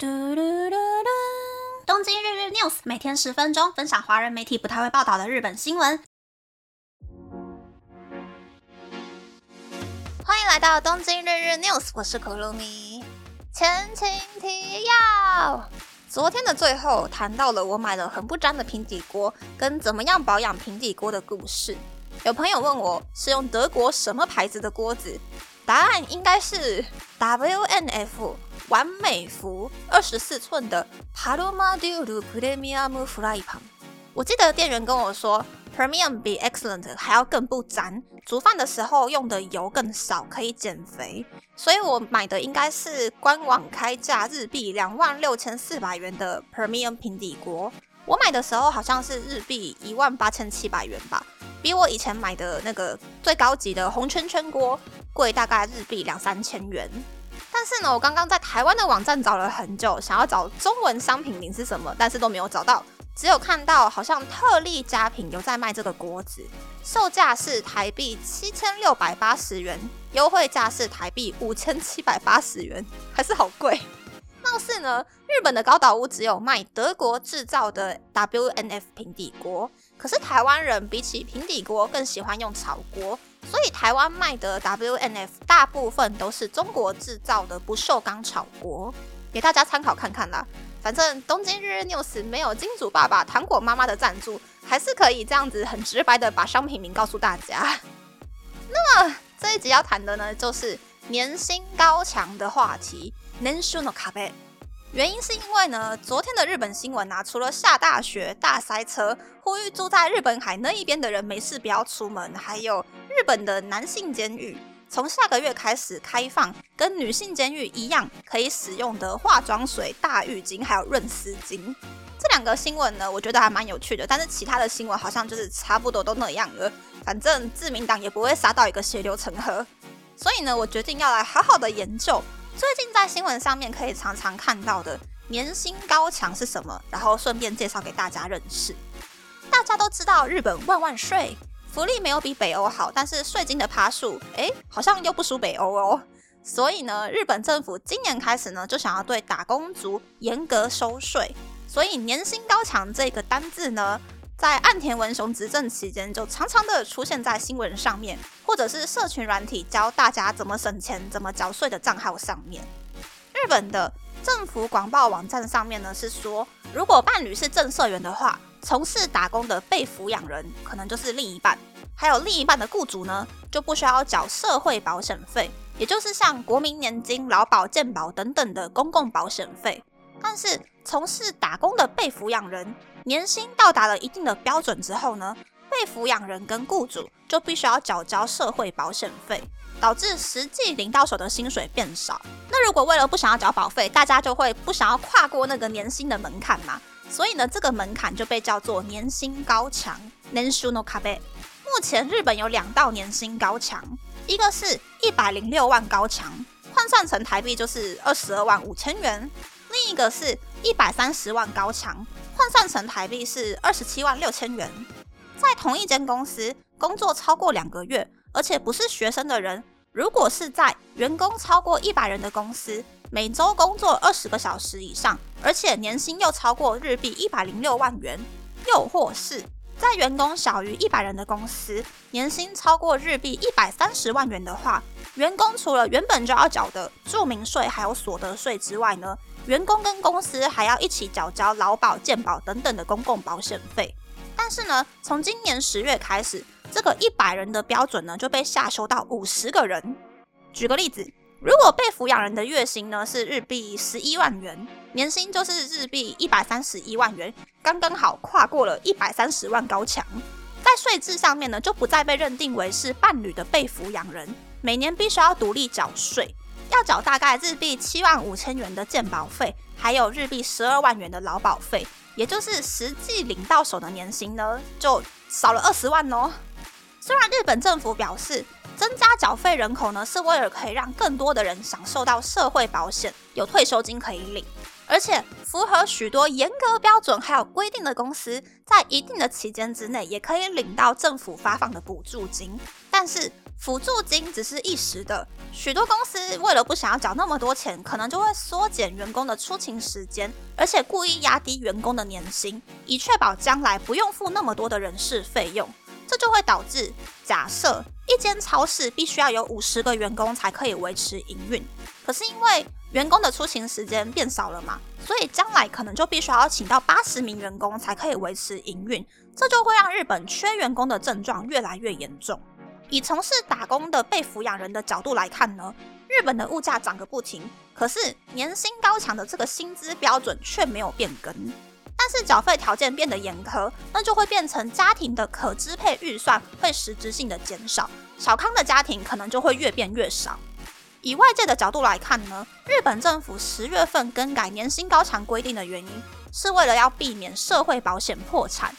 [0.00, 1.08] 嘟嘟嘟嘟！
[1.84, 6.00] 东京日日 news 每天十分钟，分享华人媒体不太会报道的日本新闻。
[10.24, 13.02] 欢迎来到东京日日 news，我是可露米。
[13.52, 14.08] 前情
[14.40, 15.68] 提要：
[16.08, 21.76] 昨天的最后谈到了我买了很不粘的平底锅，跟怎么样保养平底锅的故事。
[22.22, 25.18] 有朋友问我是用德国什么牌子的锅子，
[25.66, 26.84] 答案应该是
[27.18, 28.36] WNF。
[28.68, 33.58] 完美幅二十四寸的 Paloma Duro Premium Fry Pan。
[34.12, 35.44] 我记得店员跟我说
[35.76, 41.24] ，Premium 比 Excellent 还要更不粘，煮饭的时候用的油更少，可以减肥。
[41.56, 47.72] 所以我买的应该是官网开价日币两万六千四百元的 Premium 平底锅。
[48.04, 51.24] 我买的时候好像是日币一万八千七百元吧，
[51.62, 54.78] 比我以前买的那个最高级的红圈圈锅
[55.12, 56.90] 贵大概日币两三千元。
[57.58, 62.84] 但是呢，我刚刚在台湾的网站找了很久，想要找中文商品名是什么，但是都没有找到，
[63.16, 66.40] 只有看到好像特例家品有在卖这个锅子，
[66.84, 69.76] 售价是台币七千六百八十元，
[70.12, 73.80] 优惠价是台币五千七百八十元，还是好贵。
[74.40, 83.18] 貌似呢，日本的高岛屋只有卖德国制造的 WNF 平底锅，可是台湾人比起平底锅更喜欢用炒锅。
[83.50, 88.92] 所以台湾卖的 WNF 大部分都是中国制造的不锈钢炒锅，
[89.32, 90.46] 给大家参考看看啦。
[90.82, 97.78] 反正东京日日 news 没有金主爸爸、糖果妈妈的赞助，还是可以这样子很直白的把商品名告诉大家。
[98.70, 103.12] 那么这一集要谈的呢，就是年薪高强的话题。
[103.40, 104.32] 年収の壁。
[104.92, 114.56] 原因是因为呢，昨天的日本新闻啊，除了下大雪、大塞车，呼吁住在日本海那一边的人没事不要出门，还有日本的男性监狱
[114.88, 121.74] 从下个月开始开放，跟女性监狱一样可以使用的化妆水、大浴巾还有润丝巾。
[122.18, 126.72] 这两个新闻呢，我觉得还蛮有趣的，但是其他的新闻好像就是差不多都那样了。
[127.04, 129.64] 反正自民党也不会杀到一个血流成河，
[130.16, 132.22] 所以呢，我决定要来好好的研究。
[132.58, 134.98] 最近在新闻上面可以常常看到的
[135.28, 136.82] 年薪高墙是什么？
[136.90, 138.74] 然后顺便介绍给大家认识。
[139.48, 141.36] 大家都知道日本万万税，
[141.72, 146.02] 福利没有比北欧好，但是税金的爬数，哎，好像又不输北欧哦。
[146.42, 151.32] 所以呢，日本政府今年开始呢，就想要对打工族严格收税。
[151.68, 154.00] 所以年薪高墙这个单字呢。
[154.38, 158.16] 在岸田文雄执政期间，就常常的出现在新闻上面，
[158.46, 162.62] 或者是社群软体教大家怎么省钱、怎么缴税的账号上面。
[163.34, 171.58] 日本的政府广报网站上面呢是说，如果伴侣是正社员的话，从事打工的被抚养人可能就是另一半，
[171.96, 179.82] 还有另一半的雇主呢就不需要缴社会保险费，也就是像国民年金、劳保、健保等等的公共保险费。
[180.22, 182.74] 但是从事打工的被抚养人。
[183.04, 185.36] 年薪到达了一定的标准之后呢，
[185.68, 189.42] 被抚养人跟雇主就必须要缴交社会保险费，
[189.78, 192.18] 导致实际领到手的薪水变少。
[192.50, 196.80] 那如果为了不想要缴保费，大家就会不想要跨过那个年薪的门槛嘛？
[197.10, 200.00] 所以呢，这个门槛就被叫做年薪高墙
[200.32, 201.20] （National c a b
[201.66, 203.84] 目前日本有两道年薪高墙，
[204.26, 206.32] 一个是一百零六万高墙，
[206.74, 209.28] 换算成台币就是二十二万五千元；
[209.88, 212.06] 另一个是一百三十万高墙。
[212.36, 214.70] 换算成台币是二十七万六千元。
[215.38, 228.20] 在同一间公司工作超过两个月，而且不是学生的人，如果是在员工超过一百人的公司，每周工作二十个小时以上，而且年薪又超过日币一百零六万元，
[228.66, 229.42] 又或是
[229.78, 234.82] 在员工小于一百人的公司，年薪超过日币一百三十万元的话，
[235.14, 239.16] 员工除了原本就要缴的住民税还有所得税之外呢？
[239.48, 243.94] 员工跟公司还要一起缴交劳保、健保等等的公共保险费，
[244.36, 249.96] 但是呢，从今年十月开始，这个一百人的标准呢就被下修到五十个人。
[250.52, 251.02] 举个例子，
[251.40, 260.04] 如果被抚养人的月薪呢是日币十一万元，年薪就是日币一百三十一万元，刚刚好跨过了一百三十万高墙，
[260.62, 264.28] 在税制上面呢就不再被认定为是伴侣的被抚养人，
[264.60, 266.34] 每年必须要独立缴税。
[266.70, 276.30] 要缴大概日币七万五千元的健保费，还有日币十二万元的劳保费，也就是实际领到手的年薪呢，就少了二十万哦。
[277.00, 278.44] 虽然日本政府表示
[278.76, 284.44] 增加缴费人口呢，是为了可以让更多的人享受到社会保险，有退休金可以领，
[284.86, 292.58] 而且符合许多严格标准还有规定的公司，在一定的期间之内也可以领到政府发放的补助金，
[292.90, 293.32] 但是。
[293.58, 305.68] 辅助金只是一时的，许多公司为了不想要缴那么多钱，可能就会缩减员工的出勤时间，而且故意压低员工的年薪，以确保将来不用付那么多的人事费用。
[306.06, 306.90] 这就会导致，
[307.24, 311.62] 假设一间超市必须要有五十个员工才可以维持营运，
[312.06, 319.04] 可是因为员工的出勤时间变少了嘛，所以将来可能就必须要请到八十名员工才可以维持营运，
[319.36, 322.40] 这就会让日本缺员工的症状越来越严重。
[322.90, 325.74] 以从事打工的被抚养人的角度来看呢，
[326.08, 331.34] 日本的物价涨个不停，可是年薪高强的这个薪资标准却没有变更。
[331.96, 340.38] 但是缴费条件变得严苛，那就会变成家庭的可支配预算会实质性的减少，小康的家庭可能就会越变越少。
[341.02, 345.90] 以外界的角度来看呢，日本政府十月份更改年薪高墙规定的原因，
[346.32, 348.74] 是为了要避免社会保险破产。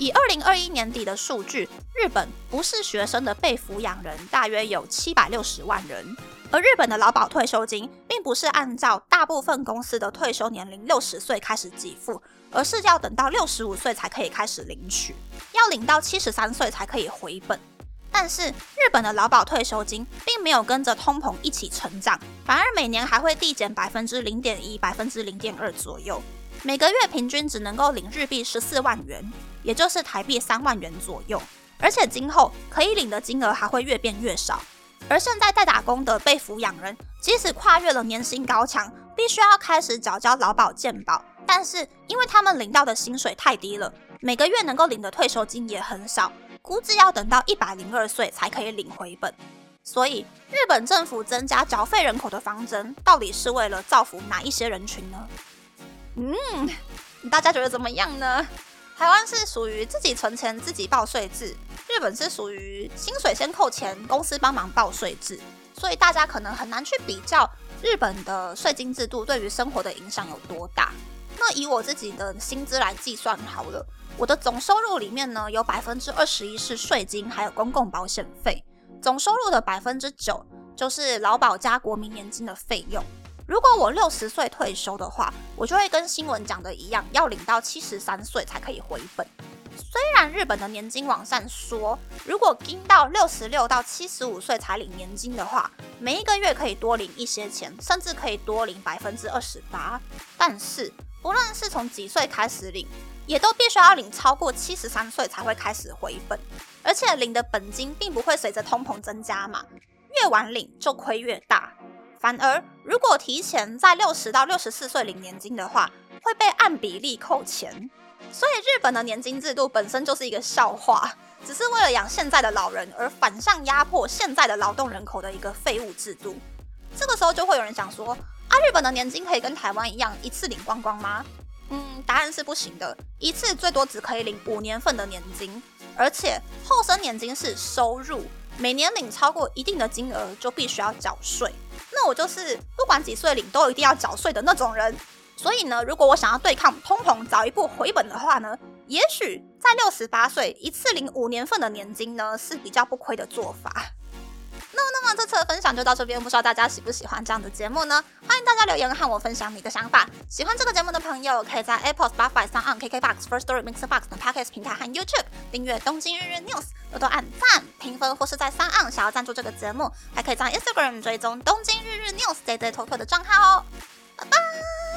[0.00, 6.16] 以二零二一年底的数据，日本不是学生的被抚养人大约有七百六十万人，
[6.50, 12.20] 而日本的劳保退休金并不是按照大部分公司的退休年龄六十岁开始给付。
[12.52, 15.14] 而是要等到六十五岁才可以开始领取，
[15.52, 17.60] 要领到七十三岁才可以回本。
[18.10, 26.20] 但是日本的劳保退休金并没有跟着通膨一起成长，反而每年还会递减百分之零点一、百分之零点二左右，
[26.62, 29.24] 每个月平均只能够领日币十四万元，
[29.62, 31.40] 也就是台币三万元左右。
[31.78, 34.60] 而且今后可以领的金额还会越变越少。
[35.08, 41.24] 而现在在打工的被抚养人，即使跨越了年薪高墙，必须要开始缴交劳保健保。
[41.46, 43.90] 但是，因为他们领到的薪水太低了，
[44.20, 46.30] 每个月能够领的退休金也很少，
[46.60, 49.34] 估计要等到一百零二岁才可以领回本。
[49.82, 55.26] 所以，日本政府增加缴费人口的方针，到底是为了造福哪一些人群呢？
[56.16, 58.46] 嗯，大家觉得怎么样呢？
[58.96, 61.56] 台湾是属于自己存钱自己报税制，
[61.88, 65.40] 日本是属于薪水先扣钱，公司帮忙报税制，
[65.74, 67.48] 所以大家可能很难去比较
[67.82, 70.92] 日本的税金制度对于生活的影响有多大。
[71.38, 73.86] 那以我自己的薪资来计算好了，
[74.18, 78.62] 我的总收入里面呢，有百分之二十一是税金，还有公共保险费。
[79.00, 80.44] 总收入的百分之九
[80.76, 83.02] 就是劳保加国民年金的费用。
[83.50, 89.26] 如果我六十岁退休的话，我就会跟新闻讲的一样，要领到七十三岁才可以回本。
[89.76, 95.68] 虽然日本的年金网站说，如果盯到六十六到七十五岁才领年金的话，
[95.98, 100.00] 每一个月可以多领一些钱，甚至可以多领百分之二十八，
[100.38, 100.92] 但是。
[101.20, 102.86] 不论是从几岁开始领，
[103.26, 106.38] 也都必须要领超过七十三岁才会开始回本，
[106.82, 109.62] 而且领的本金并不会随着通膨增加嘛，
[110.22, 111.74] 越晚领就亏越大。
[112.20, 115.90] 反而如果提前在六十到六十四岁领年金的话，
[116.22, 117.90] 会被按比例扣钱。
[118.30, 121.10] 所以日本的年金制度本身就是一个笑话，
[121.46, 126.38] 只是为了养现在的老人而反向压迫现在的劳动人口的一个废物制度。
[126.94, 128.14] 这个时候就会有人想说。
[128.50, 131.24] 啊，日本的年金可以跟台湾一样一次领光光吗？
[131.68, 135.62] 嗯，答案是不行的，一次最多只可以领五年份的年金，
[135.96, 136.36] 而且
[136.66, 138.24] 后生年金是收入，
[138.58, 141.54] 每年领超过一定的金额就必须要缴税。
[142.02, 144.96] 那我就是不管几岁领都一定要缴税的那种人。
[145.36, 148.56] 所以呢，如果我想要对抗通膨，早一步回本的话呢，
[148.86, 153.70] 也许在六十八岁一次领五年份的年金呢是比较不亏的做法。
[155.10, 158.04] 那这次的分享就到这边，不知道大家喜不喜欢这样的节目呢？
[158.28, 160.08] 欢迎大家留言和我分享你的想法。
[160.28, 166.60] 喜欢这个节目的朋友，可以在 Apple、Spotify、s o n、KKBox、First Story、Mixer Box 等 Podcast 平台和 YouTube 订阅《东京日日 News》，
[166.92, 173.64] 多多按赞、评分，或是在 s o n 想要赞助这个节目，还可以在 Instagram 追踪《东京日日 News》Day Day 偷偷的账号哦。
[174.16, 174.89] 拜拜。